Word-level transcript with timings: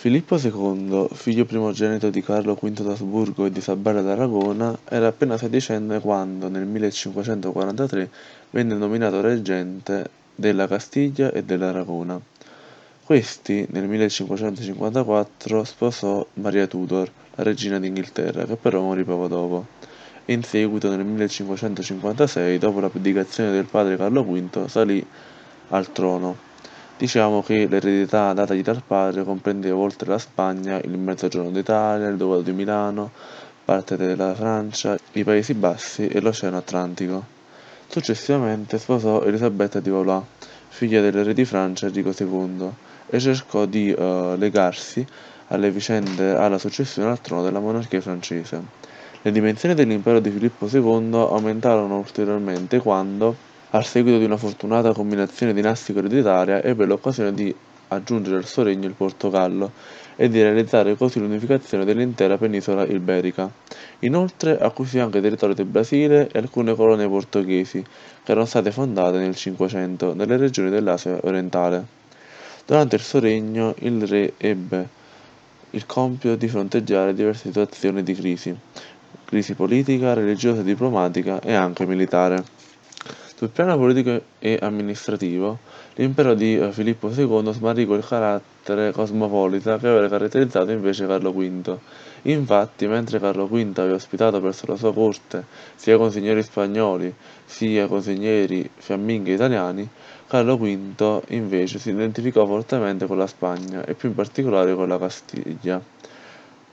Filippo 0.00 0.38
II, 0.38 1.08
figlio 1.10 1.44
primogenito 1.44 2.08
di 2.08 2.22
Carlo 2.22 2.54
V 2.54 2.68
d'Asburgo 2.68 3.46
e 3.46 3.50
di 3.50 3.58
Isabella 3.58 4.00
d'Aragona, 4.00 4.78
era 4.88 5.08
appena 5.08 5.36
sedicenne 5.36 5.98
quando, 5.98 6.48
nel 6.48 6.66
1543, 6.66 8.08
venne 8.50 8.74
nominato 8.76 9.20
reggente 9.20 10.08
della 10.36 10.68
Castiglia 10.68 11.32
e 11.32 11.42
dell'Aragona. 11.42 12.20
Questi, 13.02 13.66
nel 13.70 13.88
1554, 13.88 15.64
sposò 15.64 16.24
Maria 16.34 16.68
Tudor, 16.68 17.10
la 17.34 17.42
regina 17.42 17.80
d'Inghilterra, 17.80 18.44
che 18.44 18.54
però 18.54 18.80
morì 18.82 19.02
poco 19.02 19.26
dopo. 19.26 19.66
In 20.26 20.44
seguito, 20.44 20.88
nel 20.94 21.04
1556, 21.04 22.56
dopo 22.58 22.78
l'abdicazione 22.78 23.50
del 23.50 23.64
padre 23.64 23.96
Carlo 23.96 24.22
V, 24.22 24.66
salì 24.68 25.04
al 25.70 25.90
trono. 25.90 26.46
Diciamo 26.98 27.44
che 27.44 27.68
l'eredità 27.68 28.32
datagli 28.32 28.62
dal 28.62 28.82
padre 28.84 29.22
comprendeva 29.22 29.76
oltre 29.76 30.08
la 30.08 30.18
Spagna 30.18 30.80
il 30.82 30.98
Mezzogiorno 30.98 31.52
d'Italia, 31.52 32.08
il 32.08 32.16
Ducato 32.16 32.40
di 32.40 32.50
Milano, 32.50 33.12
parte 33.64 33.96
della 33.96 34.34
Francia, 34.34 34.98
i 35.12 35.22
Paesi 35.22 35.54
Bassi 35.54 36.08
e 36.08 36.20
l'Oceano 36.20 36.56
Atlantico. 36.56 37.24
Successivamente 37.86 38.78
sposò 38.78 39.22
Elisabetta 39.22 39.78
di 39.78 39.90
Valois, 39.90 40.24
figlia 40.66 41.00
del 41.00 41.24
re 41.24 41.34
di 41.34 41.44
Francia 41.44 41.86
Enrico 41.86 42.12
II, 42.18 42.68
e 43.06 43.20
cercò 43.20 43.64
di 43.64 43.94
uh, 43.96 44.34
legarsi 44.36 45.06
alle 45.50 45.70
vicende 45.70 46.34
alla 46.34 46.58
successione 46.58 47.10
al 47.10 47.20
trono 47.20 47.44
della 47.44 47.60
monarchia 47.60 48.00
francese. 48.00 48.60
Le 49.22 49.30
dimensioni 49.30 49.76
dell'impero 49.76 50.18
di 50.18 50.30
Filippo 50.30 50.66
II 50.66 51.14
aumentarono 51.14 51.96
ulteriormente 51.98 52.80
quando 52.80 53.46
a 53.70 53.82
seguito 53.82 54.18
di 54.18 54.24
una 54.24 54.38
fortunata 54.38 54.92
combinazione 54.92 55.52
dinastico-ereditaria, 55.52 56.62
ebbe 56.62 56.86
l'occasione 56.86 57.34
di 57.34 57.54
aggiungere 57.88 58.36
al 58.36 58.46
suo 58.46 58.62
regno 58.62 58.86
il 58.86 58.94
Portogallo 58.94 59.72
e 60.16 60.28
di 60.28 60.40
realizzare 60.40 60.96
così 60.96 61.20
l'unificazione 61.20 61.84
dell'intera 61.84 62.38
penisola 62.38 62.86
iberica. 62.86 63.50
Inoltre 64.00 64.58
acquisì 64.58 64.98
anche 64.98 65.20
territorio 65.20 65.54
del 65.54 65.66
Brasile 65.66 66.30
e 66.32 66.38
alcune 66.38 66.74
colonie 66.74 67.08
portoghesi 67.08 67.84
che 68.24 68.30
erano 68.32 68.46
state 68.46 68.70
fondate 68.70 69.18
nel 69.18 69.36
Cinquecento 69.36 70.14
nelle 70.14 70.38
regioni 70.38 70.70
dell'Asia 70.70 71.18
orientale. 71.22 71.84
Durante 72.64 72.96
il 72.96 73.02
suo 73.02 73.20
regno 73.20 73.74
il 73.80 74.06
re 74.06 74.32
ebbe 74.38 74.96
il 75.70 75.84
compito 75.84 76.34
di 76.36 76.48
fronteggiare 76.48 77.12
diverse 77.12 77.48
situazioni 77.48 78.02
di 78.02 78.14
crisi, 78.14 78.56
crisi 79.26 79.52
politica, 79.54 80.14
religiosa, 80.14 80.62
diplomatica 80.62 81.40
e 81.40 81.52
anche 81.52 81.84
militare. 81.84 82.56
Sul 83.38 83.50
piano 83.50 83.78
politico 83.78 84.20
e 84.40 84.58
amministrativo, 84.60 85.58
l'impero 85.94 86.34
di 86.34 86.58
eh, 86.58 86.72
Filippo 86.72 87.08
II 87.08 87.52
smarrì 87.52 87.86
quel 87.86 88.04
carattere 88.04 88.90
cosmopolita 88.90 89.78
che 89.78 89.86
aveva 89.86 90.08
caratterizzato 90.08 90.72
invece 90.72 91.06
Carlo 91.06 91.30
V. 91.32 91.78
Infatti, 92.22 92.88
mentre 92.88 93.20
Carlo 93.20 93.46
V 93.46 93.74
aveva 93.76 93.94
ospitato 93.94 94.40
presso 94.40 94.66
la 94.66 94.74
sua 94.74 94.92
corte 94.92 95.44
sia 95.76 95.96
consiglieri 95.96 96.42
spagnoli 96.42 97.14
sia 97.44 97.86
consiglieri 97.86 98.68
fiamminghi 98.74 99.34
italiani, 99.34 99.88
Carlo 100.26 100.56
V 100.56 101.22
invece 101.28 101.78
si 101.78 101.90
identificò 101.90 102.44
fortemente 102.44 103.06
con 103.06 103.18
la 103.18 103.28
Spagna 103.28 103.84
e 103.84 103.94
più 103.94 104.08
in 104.08 104.16
particolare 104.16 104.74
con 104.74 104.88
la 104.88 104.98
Castiglia. 104.98 105.80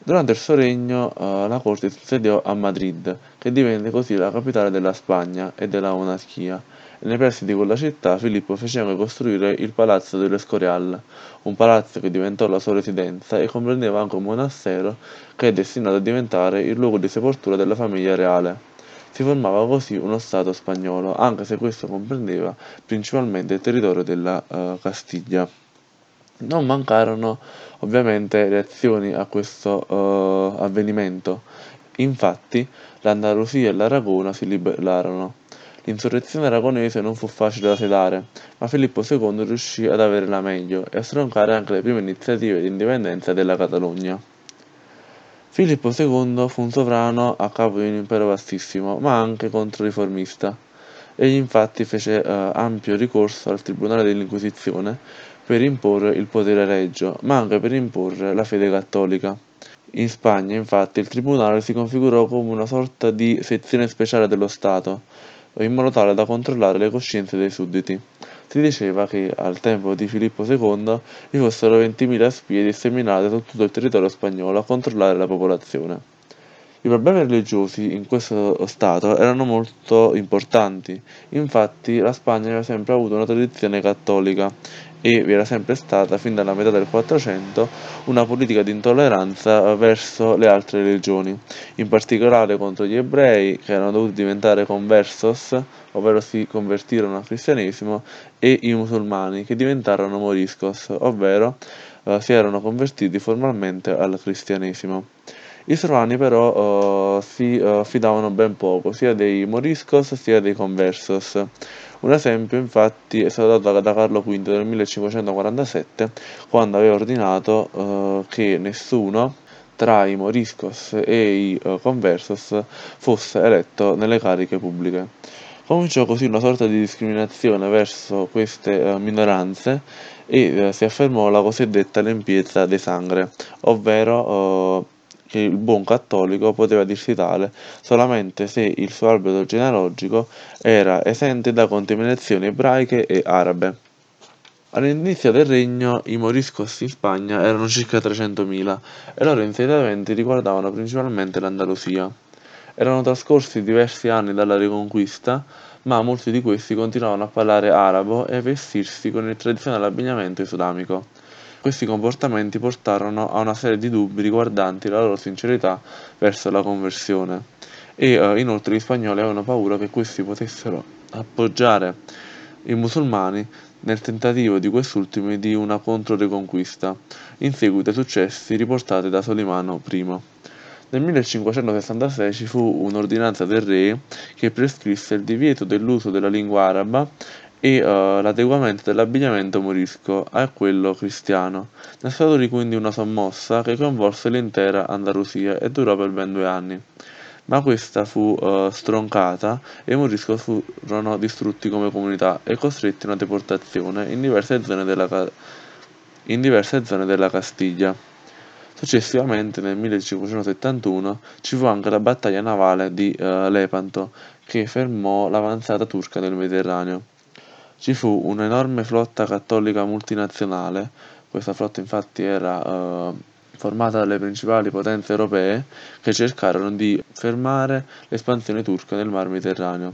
Durante 0.08 0.34
il 0.34 0.38
suo 0.38 0.54
regno 0.54 1.12
uh, 1.18 1.48
la 1.48 1.58
corte 1.58 1.90
si 1.90 1.98
insediò 2.00 2.40
a 2.46 2.54
Madrid, 2.54 3.18
che 3.40 3.52
divenne 3.52 3.90
così 3.90 4.14
la 4.14 4.30
capitale 4.30 4.70
della 4.70 4.94
Spagna 4.94 5.54
e 5.56 5.68
della 5.68 5.92
monarchia, 5.94 6.62
e 7.00 7.08
nei 7.08 7.18
pressi 7.18 7.44
di 7.44 7.56
quella 7.56 7.76
città 7.76 8.20
Filippo 8.20 8.56
fece 8.56 8.82
anche 8.82 8.96
costruire 8.96 9.50
il 9.50 9.72
Palazzo 9.72 10.20
dell'Escorial, 10.20 11.02
un 11.42 11.56
palazzo 11.56 12.00
che 12.00 12.12
diventò 12.12 12.46
la 12.46 12.60
sua 12.60 12.74
residenza 12.74 13.40
e 13.40 13.48
comprendeva 13.48 14.00
anche 14.00 14.16
un 14.16 14.22
monastero 14.22 14.98
che 15.36 15.48
è 15.48 15.52
destinato 15.52 15.96
a 15.96 16.02
diventare 16.02 16.62
il 16.62 16.78
luogo 16.78 17.00
di 17.00 17.08
sepoltura 17.08 17.56
della 17.56 17.74
famiglia 17.74 18.14
reale. 18.14 18.56
Si 19.10 19.24
formava 19.24 19.66
così 19.66 19.96
uno 19.96 20.20
Stato 20.20 20.54
spagnolo, 20.54 21.16
anche 21.16 21.46
se 21.46 21.58
questo 21.58 21.88
comprendeva 21.88 22.56
principalmente 22.86 23.56
il 23.56 23.60
territorio 23.60 24.04
della 24.04 24.44
uh, 24.46 24.78
Castiglia. 24.80 25.65
Non 26.38 26.66
mancarono 26.66 27.40
ovviamente 27.80 28.50
reazioni 28.50 29.14
a 29.14 29.26
questo 29.26 29.86
uh, 29.88 30.62
avvenimento. 30.62 31.44
Infatti, 31.98 32.68
l'Andalusia 33.02 33.70
e 33.70 33.72
l'Aragona 33.72 34.34
si 34.34 34.46
liberarono. 34.46 35.36
L'insurrezione 35.86 36.48
aragonese 36.48 37.00
non 37.00 37.16
fu 37.16 37.28
facile 37.28 37.70
da 37.70 37.76
sedare, 37.76 38.26
ma 38.58 38.68
Filippo 38.68 39.02
II 39.08 39.46
riuscì 39.46 39.86
ad 39.86 40.02
avere 40.02 40.26
la 40.26 40.42
meglio 40.42 40.86
e 40.90 40.98
a 40.98 41.04
stroncare 41.04 41.54
anche 41.54 41.74
le 41.74 41.82
prime 41.82 42.00
iniziative 42.00 42.60
di 42.60 42.68
indipendenza 42.68 43.34
della 43.34 43.56
Catalogna. 43.56 44.20
Filippo 45.50 45.94
II 45.98 46.50
fu 46.50 46.64
un 46.64 46.72
sovrano 46.72 47.36
a 47.38 47.50
capo 47.50 47.80
di 47.80 47.88
un 47.88 47.94
impero 47.94 48.26
vastissimo, 48.26 48.98
ma 48.98 49.18
anche 49.18 49.50
controriformista. 49.50 50.58
Egli 51.16 51.36
infatti 51.36 51.86
fece 51.86 52.18
uh, 52.18 52.52
ampio 52.54 52.98
ricorso 52.98 53.52
al 53.52 53.62
Tribunale 53.62 54.04
dell'Inquisizione 54.04 54.98
per 55.46 55.62
imporre 55.62 56.10
il 56.10 56.26
potere 56.26 56.66
regio, 56.66 57.18
ma 57.22 57.38
anche 57.38 57.60
per 57.60 57.72
imporre 57.72 58.34
la 58.34 58.44
fede 58.44 58.70
cattolica. 58.70 59.38
In 59.92 60.10
Spagna, 60.10 60.56
infatti, 60.56 61.00
il 61.00 61.08
tribunale 61.08 61.62
si 61.62 61.72
configurò 61.72 62.26
come 62.26 62.50
una 62.50 62.66
sorta 62.66 63.12
di 63.12 63.40
sezione 63.44 63.88
speciale 63.88 64.28
dello 64.28 64.48
Stato, 64.48 65.02
in 65.60 65.74
modo 65.74 65.92
tale 65.92 66.16
da 66.16 66.26
controllare 66.26 66.80
le 66.80 66.90
coscienze 66.90 67.38
dei 67.38 67.52
sudditi. 67.52 68.00
Si 68.48 68.60
diceva 68.60 69.08
che 69.08 69.32
al 69.36 69.60
tempo 69.60 69.94
di 69.94 70.08
Filippo 70.08 70.44
II 70.44 71.00
vi 71.30 71.38
fossero 71.38 71.80
20.000 71.80 72.28
spie 72.30 72.64
disseminate 72.64 73.30
su 73.30 73.44
tutto 73.46 73.64
il 73.64 73.72
territorio 73.72 74.10
spagnolo 74.10 74.60
a 74.60 74.64
controllare 74.64 75.18
la 75.18 75.28
popolazione. 75.28 76.14
I 76.82 76.88
problemi 76.88 77.20
religiosi 77.20 77.94
in 77.94 78.06
questo 78.06 78.68
stato 78.68 79.18
erano 79.18 79.44
molto 79.44 80.16
importanti, 80.16 81.02
infatti 81.30 81.98
la 81.98 82.14
Spagna 82.14 82.46
aveva 82.46 82.62
sempre 82.62 82.94
avuto 82.94 83.16
una 83.16 83.26
tradizione 83.26 83.82
cattolica 83.82 84.54
e 85.06 85.24
vi 85.24 85.34
era 85.34 85.46
sempre 85.46 85.76
stata, 85.76 86.18
fin 86.18 86.34
dalla 86.34 86.56
metà 86.56 86.72
del 86.72 86.88
Quattrocento, 86.90 87.70
una 88.06 88.26
politica 88.26 88.64
di 88.64 88.72
intolleranza 88.72 89.76
verso 89.76 90.36
le 90.36 90.48
altre 90.48 90.82
religioni, 90.82 91.38
in 91.76 91.88
particolare 91.88 92.58
contro 92.58 92.88
gli 92.88 92.96
ebrei 92.96 93.60
che 93.60 93.74
erano 93.74 93.92
dovuti 93.92 94.14
diventare 94.14 94.66
conversos, 94.66 95.62
ovvero 95.92 96.20
si 96.22 96.48
convertirono 96.50 97.18
al 97.18 97.24
cristianesimo, 97.24 98.02
e 98.40 98.58
i 98.64 98.74
musulmani 98.74 99.46
che 99.46 99.56
diventarono 99.56 100.18
moriscos, 100.18 100.88
ovvero 100.90 101.58
eh, 102.06 102.20
si 102.20 102.34
erano 102.34 102.60
convertiti 102.60 103.20
formalmente 103.20 103.92
al 103.92 104.20
cristianesimo. 104.20 105.06
I 105.68 105.76
Sorani 105.76 106.16
però 106.16 107.18
uh, 107.18 107.22
si 107.22 107.58
uh, 107.58 107.84
fidavano 107.84 108.30
ben 108.30 108.56
poco 108.56 108.92
sia 108.92 109.16
dei 109.16 109.48
moriscos 109.48 110.14
sia 110.14 110.40
dei 110.40 110.54
conversos. 110.54 111.44
Un 112.06 112.14
esempio 112.14 112.60
infatti 112.60 113.24
è 113.24 113.30
stato 113.30 113.58
dato 113.58 113.82
da 113.82 113.94
Carlo 113.96 114.22
V 114.22 114.28
nel 114.28 114.64
1547 114.64 116.12
quando 116.50 116.78
aveva 116.78 116.94
ordinato 116.94 117.68
uh, 117.72 118.26
che 118.30 118.60
nessuno 118.60 119.34
tra 119.76 120.06
i 120.06 120.16
moriscos 120.16 120.94
e 121.04 121.34
i 121.34 121.60
conversos 121.82 122.62
fosse 122.98 123.42
eletto 123.42 123.96
nelle 123.96 124.20
cariche 124.20 124.60
pubbliche. 124.60 125.08
Cominciò 125.66 126.06
così 126.06 126.26
una 126.26 126.40
sorta 126.40 126.68
di 126.68 126.80
discriminazione 126.80 127.68
verso 127.70 128.30
queste 128.32 128.78
minoranze 129.00 129.82
e 130.28 130.70
si 130.74 130.86
affermò 130.86 131.30
la 131.30 131.42
cosiddetta 131.42 132.02
limpiezza 132.02 132.68
de 132.68 132.78
sangre, 132.78 133.32
ovvero 133.62 134.86
che 135.36 135.42
il 135.42 135.58
buon 135.58 135.84
cattolico 135.84 136.54
poteva 136.54 136.86
dirsi 136.86 137.14
tale 137.14 137.52
solamente 137.82 138.48
se 138.48 138.74
il 138.78 138.90
suo 138.90 139.10
albero 139.10 139.44
genealogico 139.44 140.30
era 140.62 141.04
esente 141.04 141.52
da 141.52 141.68
contaminazioni 141.68 142.46
ebraiche 142.46 143.06
e 143.06 143.22
arabe. 143.26 143.76
All'inizio 144.70 145.34
del 145.34 145.44
regno 145.44 146.02
i 146.06 146.16
moriscos 146.16 146.80
in 146.82 146.88
Spagna 146.88 147.44
erano 147.44 147.68
circa 147.68 147.98
300.000 147.98 148.78
e 149.14 149.24
i 149.24 149.26
loro 149.26 149.42
insediamenti 149.42 150.14
riguardavano 150.14 150.72
principalmente 150.72 151.42
l'Andalusia. 151.42 152.10
Erano 152.74 153.02
trascorsi 153.02 153.62
diversi 153.62 154.08
anni 154.08 154.34
dalla 154.34 154.56
Riconquista, 154.56 155.44
ma 155.84 156.02
molti 156.02 156.32
di 156.32 156.42
questi 156.42 156.76
continuavano 156.76 157.24
a 157.24 157.28
parlare 157.28 157.72
arabo 157.72 158.26
e 158.26 158.38
a 158.38 158.42
vestirsi 158.42 159.12
con 159.12 159.28
il 159.28 159.36
tradizionale 159.36 159.86
abbigliamento 159.86 160.44
islamico. 160.44 161.15
Questi 161.66 161.88
comportamenti 161.88 162.60
portarono 162.60 163.28
a 163.32 163.40
una 163.40 163.56
serie 163.56 163.80
di 163.80 163.90
dubbi 163.90 164.22
riguardanti 164.22 164.88
la 164.88 165.00
loro 165.00 165.16
sincerità 165.16 165.82
verso 166.20 166.52
la 166.52 166.62
conversione 166.62 167.42
e 167.96 168.12
eh, 168.12 168.40
inoltre 168.40 168.76
gli 168.76 168.80
spagnoli 168.80 169.18
avevano 169.18 169.42
paura 169.42 169.76
che 169.80 169.90
questi 169.90 170.22
potessero 170.22 170.84
appoggiare 171.14 171.96
i 172.66 172.76
musulmani 172.76 173.44
nel 173.80 174.00
tentativo 174.00 174.60
di 174.60 174.70
quest'ultimi 174.70 175.40
di 175.40 175.56
una 175.56 175.80
controriconquista, 175.80 176.96
in 177.40 177.52
seguito 177.52 177.90
ai 177.90 177.96
successi 177.96 178.56
riportati 178.56 179.10
da 179.10 179.24
Solimano 179.24 179.82
I. 179.90 180.06
Nel 180.88 181.02
1566 181.02 182.32
ci 182.32 182.46
fu 182.46 182.60
un'ordinanza 182.60 183.44
del 183.46 183.62
re 183.62 184.00
che 184.36 184.52
prescrisse 184.52 185.16
il 185.16 185.24
divieto 185.24 185.66
dell'uso 185.66 186.12
della 186.12 186.30
lingua 186.30 186.62
araba 186.62 187.10
e 187.60 187.82
uh, 187.82 188.22
l'adeguamento 188.22 188.84
dell'abbigliamento 188.86 189.62
morisco 189.62 190.26
a 190.30 190.48
quello 190.50 190.94
cristiano. 190.94 191.70
Ne 192.02 192.10
scaturì 192.10 192.50
quindi 192.50 192.76
una 192.76 192.92
sommossa 192.92 193.62
che 193.64 193.76
coinvolse 193.76 194.30
l'intera 194.30 194.88
Andalusia 194.88 195.58
e 195.58 195.72
durò 195.72 195.96
per 195.96 196.10
ben 196.10 196.34
due 196.34 196.46
anni. 196.46 196.80
Ma 197.46 197.62
questa 197.62 198.06
fu 198.06 198.36
uh, 198.40 198.70
stroncata 198.70 199.60
e 199.84 199.94
i 199.94 199.96
moriscos 199.96 200.42
furono 200.42 201.18
distrutti 201.18 201.70
come 201.70 201.92
comunità 201.92 202.40
e 202.44 202.58
costretti 202.58 203.06
a 203.06 203.10
una 203.10 203.18
deportazione 203.18 204.12
in 204.12 204.22
diverse 204.22 204.64
zone 204.64 204.84
della, 204.84 205.30
in 206.24 206.42
diverse 206.42 206.84
zone 206.86 207.06
della 207.06 207.30
Castiglia. 207.30 207.96
Successivamente, 208.74 209.62
nel 209.62 209.78
1571, 209.78 211.20
ci 211.40 211.56
fu 211.56 211.66
anche 211.66 211.90
la 211.90 212.00
battaglia 212.00 212.42
navale 212.42 212.94
di 212.94 213.16
uh, 213.18 213.48
Lepanto, 213.50 214.12
che 214.44 214.68
fermò 214.68 215.30
l'avanzata 215.30 215.86
turca 215.86 216.20
nel 216.20 216.34
Mediterraneo. 216.34 217.14
Ci 217.86 217.94
fu 217.94 218.20
un'enorme 218.24 218.84
flotta 218.84 219.26
cattolica 219.26 219.86
multinazionale, 219.86 220.90
questa 221.30 221.54
flotta 221.54 221.82
infatti 221.82 222.24
era 222.24 222.58
uh, 222.58 223.16
formata 223.56 224.00
dalle 224.00 224.18
principali 224.18 224.72
potenze 224.72 225.12
europee 225.12 225.66
che 226.02 226.12
cercarono 226.12 226.72
di 226.72 227.00
fermare 227.12 227.86
l'espansione 228.08 228.64
turca 228.64 228.96
nel 228.96 229.10
mar 229.10 229.28
Mediterraneo. 229.28 229.94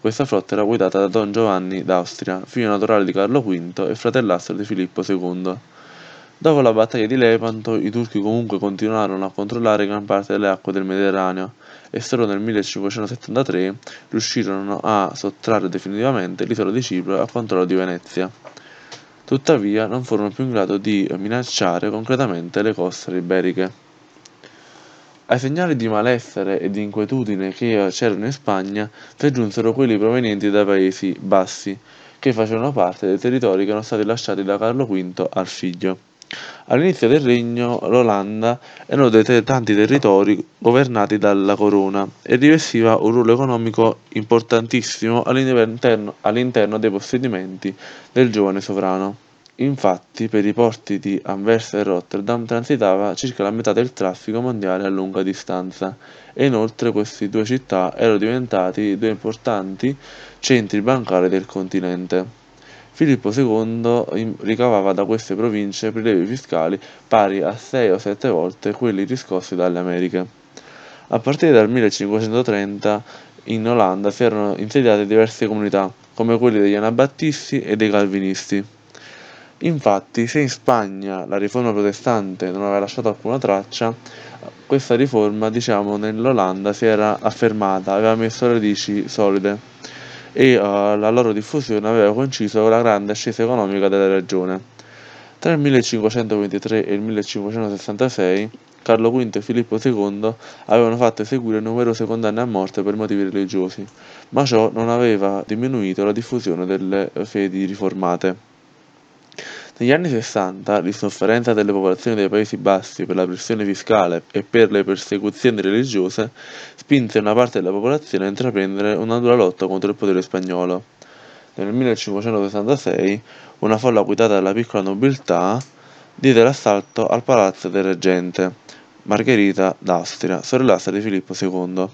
Questa 0.00 0.24
flotta 0.24 0.54
era 0.54 0.64
guidata 0.64 0.98
da 0.98 1.06
Don 1.06 1.30
Giovanni 1.30 1.84
d'Austria, 1.84 2.42
figlio 2.44 2.70
naturale 2.70 3.04
di 3.04 3.12
Carlo 3.12 3.40
V 3.40 3.86
e 3.88 3.94
fratellastro 3.94 4.56
di 4.56 4.64
Filippo 4.64 5.04
II. 5.06 5.56
Dopo 6.38 6.60
la 6.60 6.72
battaglia 6.72 7.06
di 7.06 7.16
Lepanto, 7.16 7.76
i 7.76 7.90
turchi 7.90 8.20
comunque 8.20 8.58
continuarono 8.58 9.24
a 9.24 9.30
controllare 9.30 9.86
gran 9.86 10.04
parte 10.04 10.32
delle 10.32 10.48
acque 10.48 10.72
del 10.72 10.82
Mediterraneo 10.82 11.52
e 11.90 12.00
solo 12.00 12.26
nel 12.26 12.40
1573 12.40 13.74
riuscirono 14.10 14.80
a 14.82 15.12
sottrarre 15.14 15.68
definitivamente 15.68 16.44
l'isola 16.44 16.70
di 16.70 16.82
Cipro 16.82 17.20
al 17.20 17.30
controllo 17.30 17.64
di 17.64 17.74
Venezia. 17.74 18.30
Tuttavia 19.24 19.86
non 19.86 20.04
furono 20.04 20.30
più 20.30 20.44
in 20.44 20.52
grado 20.52 20.78
di 20.78 21.06
minacciare 21.18 21.90
concretamente 21.90 22.62
le 22.62 22.72
coste 22.72 23.14
iberiche. 23.16 23.86
Ai 25.26 25.38
segnali 25.38 25.76
di 25.76 25.88
malessere 25.88 26.58
e 26.58 26.70
di 26.70 26.82
inquietudine 26.82 27.52
che 27.52 27.88
c'erano 27.90 28.24
in 28.24 28.32
Spagna 28.32 28.90
si 29.14 29.26
aggiunsero 29.26 29.74
quelli 29.74 29.98
provenienti 29.98 30.48
dai 30.48 30.64
Paesi 30.64 31.14
Bassi, 31.20 31.78
che 32.18 32.32
facevano 32.32 32.72
parte 32.72 33.06
dei 33.06 33.18
territori 33.18 33.64
che 33.64 33.68
erano 33.68 33.84
stati 33.84 34.04
lasciati 34.04 34.42
da 34.42 34.56
Carlo 34.56 34.86
V 34.86 35.28
al 35.30 35.46
figlio. 35.46 36.07
All'inizio 36.66 37.08
del 37.08 37.20
regno 37.20 37.78
l'Olanda 37.88 38.60
era 38.84 39.00
uno 39.00 39.08
dei 39.08 39.42
tanti 39.42 39.74
territori 39.74 40.46
governati 40.58 41.16
dalla 41.16 41.56
corona 41.56 42.06
e 42.22 42.36
rivestiva 42.36 42.96
un 42.96 43.12
ruolo 43.12 43.32
economico 43.32 44.00
importantissimo 44.10 45.22
all'interno, 45.22 46.78
dei 46.78 46.90
possedimenti 46.90 47.74
del 48.12 48.30
giovane 48.30 48.60
sovrano. 48.60 49.16
Infatti, 49.60 50.28
per 50.28 50.46
i 50.46 50.52
porti 50.52 50.98
di 50.98 51.18
Anversa 51.24 51.78
e 51.78 51.82
Rotterdam 51.82 52.44
transitava 52.44 53.14
circa 53.14 53.42
la 53.42 53.50
metà 53.50 53.72
del 53.72 53.92
traffico 53.92 54.40
mondiale 54.40 54.84
a 54.84 54.88
lunga 54.88 55.22
distanza 55.22 55.96
e 56.32 56.46
inoltre 56.46 56.92
queste 56.92 57.28
due 57.28 57.44
città 57.44 57.92
erano 57.96 58.18
diventati 58.18 58.96
due 58.96 59.08
importanti 59.08 59.96
centri 60.38 60.80
bancari 60.80 61.28
del 61.28 61.46
continente. 61.46 62.46
Filippo 62.98 63.30
II 63.30 64.34
ricavava 64.40 64.92
da 64.92 65.04
queste 65.04 65.36
province 65.36 65.92
prelievi 65.92 66.26
fiscali 66.26 66.76
pari 67.06 67.40
a 67.42 67.56
6 67.56 67.90
o 67.90 67.98
7 67.98 68.28
volte 68.28 68.72
quelli 68.72 69.04
riscossi 69.04 69.54
dalle 69.54 69.78
Americhe. 69.78 70.26
A 71.06 71.20
partire 71.20 71.52
dal 71.52 71.70
1530 71.70 73.04
in 73.44 73.68
Olanda 73.68 74.10
si 74.10 74.24
erano 74.24 74.56
insediate 74.56 75.06
diverse 75.06 75.46
comunità, 75.46 75.88
come 76.12 76.36
quelle 76.38 76.58
degli 76.58 76.74
anabattisti 76.74 77.60
e 77.60 77.76
dei 77.76 77.88
calvinisti. 77.88 78.64
Infatti, 79.58 80.26
se 80.26 80.40
in 80.40 80.48
Spagna 80.48 81.24
la 81.24 81.36
riforma 81.36 81.70
protestante 81.70 82.50
non 82.50 82.62
aveva 82.62 82.80
lasciato 82.80 83.06
alcuna 83.10 83.38
traccia, 83.38 83.94
questa 84.66 84.96
riforma, 84.96 85.50
diciamo, 85.50 85.98
nell'Olanda 85.98 86.72
si 86.72 86.86
era 86.86 87.20
affermata, 87.20 87.94
aveva 87.94 88.16
messo 88.16 88.48
radici 88.48 89.06
solide 89.06 89.76
e 90.40 90.56
uh, 90.56 90.96
la 90.96 91.10
loro 91.10 91.32
diffusione 91.32 91.88
aveva 91.88 92.12
coinciso 92.12 92.60
con 92.60 92.70
la 92.70 92.78
grande 92.80 93.10
ascesa 93.10 93.42
economica 93.42 93.88
della 93.88 94.06
regione. 94.06 94.60
Tra 95.40 95.50
il 95.50 95.58
1523 95.58 96.86
e 96.86 96.94
il 96.94 97.00
1566 97.00 98.50
Carlo 98.80 99.10
V 99.10 99.30
e 99.34 99.40
Filippo 99.40 99.80
II 99.82 100.32
avevano 100.66 100.96
fatto 100.96 101.22
eseguire 101.22 101.58
numerose 101.58 102.04
condanne 102.04 102.40
a 102.40 102.44
morte 102.44 102.84
per 102.84 102.94
motivi 102.94 103.24
religiosi, 103.24 103.84
ma 104.28 104.44
ciò 104.44 104.70
non 104.72 104.88
aveva 104.88 105.42
diminuito 105.44 106.04
la 106.04 106.12
diffusione 106.12 106.64
delle 106.66 107.10
fedi 107.24 107.64
riformate. 107.64 108.47
Negli 109.80 109.92
anni 109.92 110.08
Sessanta 110.08 110.80
l'insofferenza 110.80 111.52
delle 111.54 111.70
popolazioni 111.70 112.16
dei 112.16 112.28
Paesi 112.28 112.56
Bassi 112.56 113.06
per 113.06 113.14
la 113.14 113.24
pressione 113.24 113.64
fiscale 113.64 114.24
e 114.32 114.42
per 114.42 114.72
le 114.72 114.82
persecuzioni 114.82 115.60
religiose 115.60 116.32
spinse 116.74 117.20
una 117.20 117.32
parte 117.32 117.60
della 117.60 117.70
popolazione 117.70 118.24
a 118.24 118.28
intraprendere 118.28 118.94
una 118.94 119.20
dura 119.20 119.36
lotta 119.36 119.68
contro 119.68 119.90
il 119.90 119.94
potere 119.94 120.20
spagnolo. 120.20 120.82
Nel 121.54 121.72
1566 121.72 123.22
una 123.60 123.78
folla 123.78 124.02
guidata 124.02 124.34
dalla 124.34 124.52
piccola 124.52 124.82
nobiltà 124.82 125.62
diede 126.12 126.42
l'assalto 126.42 127.06
al 127.06 127.22
palazzo 127.22 127.68
del 127.68 127.84
reggente, 127.84 128.52
Margherita 129.04 129.76
d'Austria, 129.78 130.42
sorellastra 130.42 130.90
di 130.90 131.00
Filippo 131.00 131.34
II. 131.40 131.86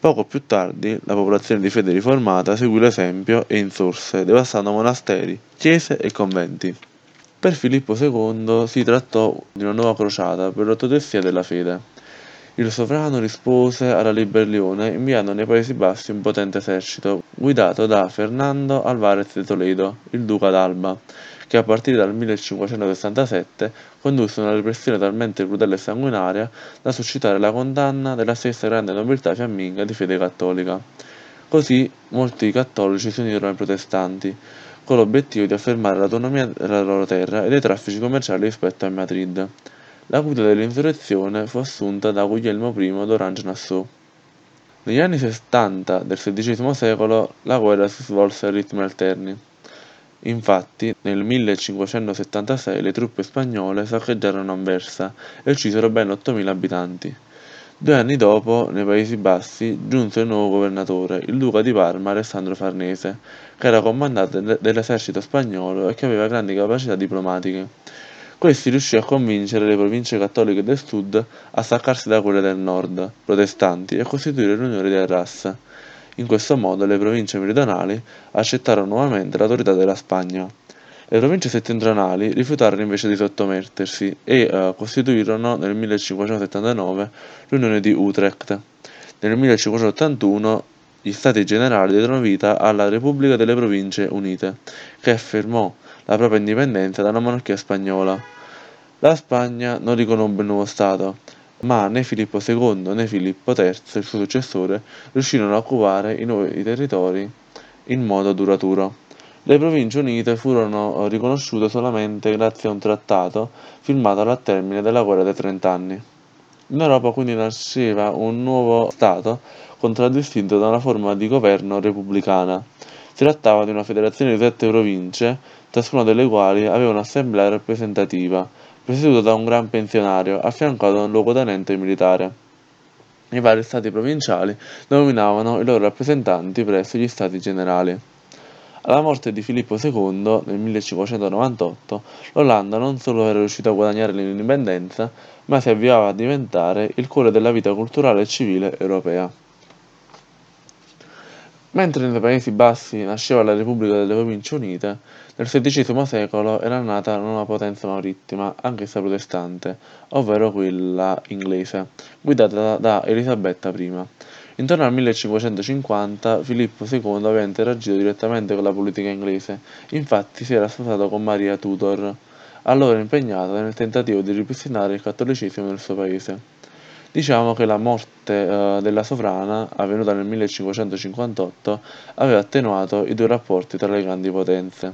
Poco 0.00 0.24
più 0.24 0.44
tardi 0.44 0.98
la 1.04 1.14
popolazione 1.14 1.60
di 1.60 1.70
fede 1.70 1.92
riformata 1.92 2.56
seguì 2.56 2.80
l'esempio 2.80 3.44
e 3.46 3.58
insorse, 3.58 4.24
devastando 4.24 4.72
monasteri, 4.72 5.38
chiese 5.56 5.96
e 5.98 6.10
conventi. 6.10 6.74
Per 7.40 7.52
Filippo 7.52 7.94
II 7.96 8.66
si 8.66 8.82
trattò 8.82 9.32
di 9.52 9.62
una 9.62 9.70
nuova 9.70 9.94
crociata 9.94 10.50
per 10.50 10.66
l'ortodossia 10.66 11.20
della 11.20 11.44
fede. 11.44 11.78
Il 12.56 12.72
sovrano 12.72 13.20
rispose 13.20 13.92
alla 13.92 14.10
ribellione 14.10 14.88
inviando 14.88 15.32
nei 15.32 15.46
Paesi 15.46 15.72
Bassi 15.72 16.10
un 16.10 16.20
potente 16.20 16.58
esercito 16.58 17.22
guidato 17.30 17.86
da 17.86 18.08
Fernando 18.08 18.82
Alvarez 18.82 19.34
de 19.34 19.44
Toledo, 19.44 19.98
il 20.10 20.22
duca 20.22 20.50
d'Alba, 20.50 20.98
che 21.46 21.56
a 21.56 21.62
partire 21.62 21.96
dal 21.98 22.12
1567 22.12 23.72
condusse 24.00 24.40
una 24.40 24.54
repressione 24.54 24.98
talmente 24.98 25.46
crudele 25.46 25.76
e 25.76 25.78
sanguinaria 25.78 26.50
da 26.82 26.90
suscitare 26.90 27.38
la 27.38 27.52
condanna 27.52 28.16
della 28.16 28.34
stessa 28.34 28.66
grande 28.66 28.92
nobiltà 28.92 29.36
fiamminga 29.36 29.84
di 29.84 29.94
fede 29.94 30.18
cattolica. 30.18 30.80
Così 31.48 31.88
molti 32.08 32.50
cattolici 32.50 33.12
si 33.12 33.20
unirono 33.20 33.50
ai 33.50 33.54
protestanti, 33.54 34.36
con 34.88 34.96
l'obiettivo 34.96 35.44
di 35.44 35.52
affermare 35.52 35.98
l'autonomia 35.98 36.46
della 36.46 36.80
loro 36.80 37.04
terra 37.04 37.44
e 37.44 37.50
dei 37.50 37.60
traffici 37.60 37.98
commerciali 37.98 38.44
rispetto 38.44 38.86
a 38.86 38.88
Madrid. 38.88 39.46
La 40.06 40.20
guida 40.20 40.42
dell'insurrezione 40.42 41.46
fu 41.46 41.58
assunta 41.58 42.10
da 42.10 42.24
Guglielmo 42.24 42.72
I 42.74 42.88
d'Orange-Nassau. 43.04 43.86
Negli 44.84 44.98
anni 44.98 45.18
70 45.18 45.98
del 46.04 46.16
XVI 46.16 46.72
secolo 46.72 47.34
la 47.42 47.58
guerra 47.58 47.86
si 47.86 48.02
svolse 48.02 48.46
a 48.46 48.50
ritmi 48.50 48.80
alterni. 48.80 49.36
Infatti, 50.20 50.94
nel 51.02 51.22
1576 51.22 52.80
le 52.80 52.92
truppe 52.92 53.22
spagnole 53.22 53.84
saccheggiarono 53.84 54.52
Anversa 54.52 55.12
e 55.42 55.50
uccisero 55.50 55.90
ben 55.90 56.08
8.000 56.08 56.46
abitanti. 56.46 57.14
Due 57.80 57.94
anni 57.94 58.16
dopo, 58.16 58.70
nei 58.72 58.84
Paesi 58.84 59.16
Bassi, 59.16 59.78
giunse 59.86 60.18
il 60.18 60.26
nuovo 60.26 60.48
governatore, 60.48 61.22
il 61.28 61.38
duca 61.38 61.62
di 61.62 61.72
Parma 61.72 62.10
Alessandro 62.10 62.56
Farnese, 62.56 63.18
che 63.56 63.68
era 63.68 63.80
comandante 63.80 64.58
dell'esercito 64.60 65.20
spagnolo 65.20 65.88
e 65.88 65.94
che 65.94 66.06
aveva 66.06 66.26
grandi 66.26 66.56
capacità 66.56 66.96
diplomatiche. 66.96 67.68
Questi 68.36 68.70
riuscì 68.70 68.96
a 68.96 69.04
convincere 69.04 69.64
le 69.64 69.76
province 69.76 70.18
cattoliche 70.18 70.64
del 70.64 70.76
sud 70.84 71.24
a 71.52 71.62
staccarsi 71.62 72.08
da 72.08 72.20
quelle 72.20 72.40
del 72.40 72.56
nord, 72.56 73.12
protestanti, 73.24 73.96
e 73.96 74.02
costituire 74.02 74.56
l'Unione 74.56 74.88
di 74.88 74.96
Arras. 74.96 75.54
In 76.16 76.26
questo 76.26 76.56
modo 76.56 76.84
le 76.84 76.98
province 76.98 77.38
meridionali 77.38 78.02
accettarono 78.32 78.88
nuovamente 78.88 79.38
l'autorità 79.38 79.74
della 79.74 79.94
Spagna. 79.94 80.48
Le 81.10 81.20
province 81.20 81.48
settentrionali 81.48 82.34
rifiutarono 82.34 82.82
invece 82.82 83.08
di 83.08 83.16
sottomettersi 83.16 84.14
e 84.24 84.42
uh, 84.42 84.74
costituirono 84.76 85.56
nel 85.56 85.74
1579 85.74 87.10
l'Unione 87.48 87.80
di 87.80 87.92
Utrecht. 87.92 88.60
Nel 89.20 89.36
1581 89.38 90.64
gli 91.00 91.12
Stati 91.12 91.46
Generali 91.46 91.92
diedero 91.92 92.18
vita 92.18 92.58
alla 92.58 92.90
Repubblica 92.90 93.36
delle 93.36 93.54
Province 93.54 94.06
Unite, 94.10 94.56
che 95.00 95.12
affermò 95.12 95.74
la 96.04 96.16
propria 96.16 96.40
indipendenza 96.40 97.00
dalla 97.00 97.20
monarchia 97.20 97.56
spagnola. 97.56 98.20
La 98.98 99.14
Spagna 99.16 99.78
non 99.80 99.94
riconobbe 99.94 100.42
il 100.42 100.48
nuovo 100.48 100.66
Stato, 100.66 101.16
ma 101.60 101.88
né 101.88 102.02
Filippo 102.02 102.38
II 102.46 102.92
né 102.92 103.06
Filippo 103.06 103.54
III, 103.56 103.68
il 103.68 104.04
suo 104.04 104.18
successore, 104.18 104.82
riuscirono 105.12 105.54
a 105.54 105.56
occupare 105.56 106.12
i 106.12 106.26
nuovi 106.26 106.62
territori 106.62 107.26
in 107.84 108.04
modo 108.04 108.34
duraturo. 108.34 109.06
Le 109.44 109.56
Province 109.56 110.00
Unite 110.00 110.36
furono 110.36 111.04
eh, 111.04 111.08
riconosciute 111.08 111.68
solamente 111.68 112.34
grazie 112.36 112.68
a 112.68 112.72
un 112.72 112.78
trattato 112.78 113.50
firmato 113.80 114.20
al 114.20 114.42
termine 114.42 114.82
della 114.82 115.02
guerra 115.02 115.22
dei 115.22 115.34
trent'anni. 115.34 116.02
In 116.70 116.80
Europa 116.80 117.12
quindi 117.12 117.34
nasceva 117.34 118.10
un 118.10 118.42
nuovo 118.42 118.90
Stato 118.90 119.40
contraddistinto 119.78 120.58
da 120.58 120.68
una 120.68 120.80
forma 120.80 121.14
di 121.14 121.28
governo 121.28 121.80
repubblicana. 121.80 122.62
Si 123.12 123.24
trattava 123.24 123.64
di 123.64 123.70
una 123.70 123.84
federazione 123.84 124.32
di 124.32 124.38
sette 124.38 124.68
province, 124.68 125.38
ciascuna 125.70 126.02
delle 126.02 126.26
quali 126.26 126.66
aveva 126.66 126.90
un'assemblea 126.90 127.48
rappresentativa, 127.48 128.46
presieduta 128.84 129.22
da 129.22 129.34
un 129.34 129.44
gran 129.44 129.70
pensionario, 129.70 130.40
affiancato 130.40 130.94
da 130.94 131.02
un 131.04 131.10
luogotenente 131.10 131.76
militare. 131.76 132.30
I 133.30 133.40
vari 133.40 133.62
stati 133.62 133.90
provinciali 133.90 134.54
nominavano 134.88 135.60
i 135.60 135.64
loro 135.64 135.84
rappresentanti 135.84 136.64
presso 136.64 136.98
gli 136.98 137.08
stati 137.08 137.38
generali. 137.38 137.98
Alla 138.88 139.02
morte 139.02 139.32
di 139.32 139.42
Filippo 139.42 139.76
II 139.76 140.44
nel 140.46 140.58
1598, 140.58 142.02
l'Olanda 142.32 142.78
non 142.78 142.96
solo 142.98 143.28
era 143.28 143.38
riuscita 143.38 143.68
a 143.68 143.74
guadagnare 143.74 144.12
l'indipendenza, 144.12 145.12
ma 145.44 145.60
si 145.60 145.68
avviava 145.68 146.08
a 146.08 146.12
diventare 146.12 146.90
il 146.94 147.06
cuore 147.06 147.30
della 147.30 147.52
vita 147.52 147.74
culturale 147.74 148.22
e 148.22 148.26
civile 148.26 148.78
europea. 148.78 149.30
Mentre 151.72 152.06
nei 152.06 152.18
Paesi 152.18 152.50
Bassi 152.50 153.04
nasceva 153.04 153.42
la 153.42 153.54
Repubblica 153.54 153.92
delle 153.92 154.14
Province 154.14 154.54
Unite, 154.54 154.98
nel 155.36 155.46
XVI 155.46 156.06
secolo 156.06 156.58
era 156.58 156.80
nata 156.80 157.14
una 157.18 157.44
potenza 157.44 157.86
marittima, 157.88 158.54
anch'essa 158.58 159.00
protestante, 159.00 159.76
ovvero 160.08 160.50
quella 160.50 161.20
inglese, 161.28 161.88
guidata 162.22 162.78
da 162.78 163.04
Elisabetta 163.04 163.68
I. 163.68 163.92
Intorno 164.60 164.84
al 164.84 164.92
1550 164.92 166.42
Filippo 166.42 166.84
II 166.84 167.24
aveva 167.26 167.42
interagito 167.42 167.96
direttamente 167.96 168.56
con 168.56 168.64
la 168.64 168.72
politica 168.72 169.08
inglese, 169.08 169.60
infatti 169.90 170.44
si 170.44 170.52
era 170.52 170.66
sposato 170.66 171.08
con 171.08 171.22
Maria 171.22 171.56
Tudor, 171.56 172.12
allora 172.62 172.98
impegnata 172.98 173.62
nel 173.62 173.74
tentativo 173.74 174.20
di 174.20 174.32
ripristinare 174.32 174.94
il 174.94 175.00
cattolicesimo 175.00 175.68
nel 175.68 175.78
suo 175.78 175.94
paese. 175.94 176.40
Diciamo 177.12 177.54
che 177.54 177.66
la 177.66 177.76
morte 177.76 178.46
eh, 178.48 178.78
della 178.82 179.04
sovrana, 179.04 179.68
avvenuta 179.76 180.12
nel 180.12 180.26
1558, 180.26 181.80
aveva 182.14 182.40
attenuato 182.40 183.06
i 183.06 183.14
due 183.14 183.28
rapporti 183.28 183.76
tra 183.76 183.86
le 183.86 184.02
grandi 184.02 184.28
potenze. 184.28 184.92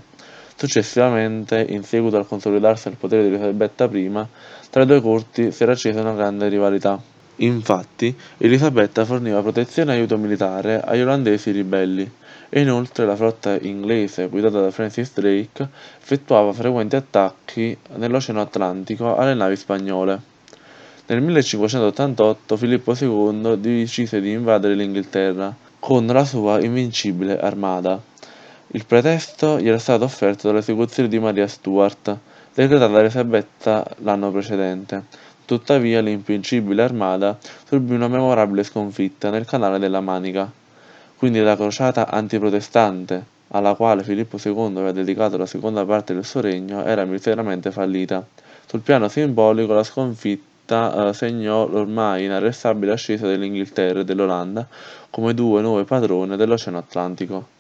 Successivamente, 0.57 1.65
in 1.67 1.85
seguito 1.85 2.19
al 2.19 2.27
consolidarsi 2.27 2.91
del 2.91 2.99
potere 2.99 3.23
di 3.23 3.29
Elisabetta 3.29 3.85
I, 3.87 4.27
tra 4.69 4.83
i 4.83 4.87
due 4.87 5.01
corti 5.01 5.51
si 5.51 5.63
era 5.63 5.73
accesa 5.73 6.03
una 6.03 6.13
grande 6.13 6.49
rivalità. 6.49 7.13
Infatti, 7.37 8.15
Elisabetta 8.39 9.05
forniva 9.05 9.43
protezione 9.43 9.93
e 9.93 9.97
aiuto 9.97 10.17
militare 10.17 10.81
agli 10.81 11.01
olandesi 11.01 11.51
ribelli 11.51 12.09
e 12.49 12.61
inoltre 12.61 13.05
la 13.05 13.17
flotta 13.17 13.59
inglese 13.61 14.29
guidata 14.29 14.61
da 14.61 14.71
Francis 14.71 15.13
Drake 15.13 15.69
effettuava 16.01 16.53
frequenti 16.53 16.95
attacchi 16.95 17.77
nell'Oceano 17.97 18.41
Atlantico 18.41 19.17
alle 19.17 19.35
navi 19.35 19.57
spagnole. 19.57 20.21
Nel 21.07 21.21
1588 21.21 22.57
Filippo 22.57 22.95
II 22.99 23.59
decise 23.61 24.21
di 24.21 24.31
invadere 24.31 24.75
l'Inghilterra 24.75 25.53
con 25.81 26.07
la 26.07 26.25
sua 26.25 26.63
invincibile 26.63 27.39
armata. 27.39 28.01
Il 28.69 28.87
pretesto 28.87 29.59
gli 29.61 29.69
era 29.69 29.79
stato 29.79 30.05
offerto 30.05 30.47
dall'esecuzione 30.47 31.09
di 31.09 31.19
Maria 31.19 31.47
Stuart, 31.47 32.17
decretata 32.55 32.93
da 32.93 33.01
Elisabetta 33.01 33.87
l'anno 33.99 34.31
precedente. 34.31 35.05
Tuttavia 35.45 36.01
l'invincibile 36.01 36.83
armata 36.83 37.39
subì 37.67 37.95
una 37.95 38.09
memorabile 38.09 38.63
sconfitta 38.63 39.31
nel 39.31 39.45
canale 39.45 39.79
della 39.79 40.01
Manica. 40.01 40.51
Quindi 41.17 41.41
la 41.41 41.57
crociata 41.57 42.11
antiprotestante, 42.11 43.25
alla 43.49 43.75
quale 43.75 44.03
Filippo 44.03 44.39
II 44.43 44.73
aveva 44.77 44.93
dedicato 44.93 45.37
la 45.37 45.47
seconda 45.47 45.85
parte 45.85 46.15
del 46.15 46.25
suo 46.25 46.41
regno, 46.41 46.85
era 46.85 47.05
miseramente 47.05 47.71
fallita. 47.71 48.25
Sul 48.67 48.81
piano 48.81 49.09
simbolico 49.09 49.75
la 49.75 49.85
sconfitta 49.85 50.53
città 50.65 51.13
segnò 51.13 51.69
l'ormai 51.69 52.25
inarrestabile 52.25 52.93
ascesa 52.93 53.27
dell'Inghilterra 53.27 54.01
e 54.01 54.05
dell'Olanda 54.05 54.67
come 55.11 55.35
due 55.35 55.61
nuove 55.61 55.85
padrone 55.85 56.37
dell'Oceano 56.37 56.79
Atlantico. 56.79 57.54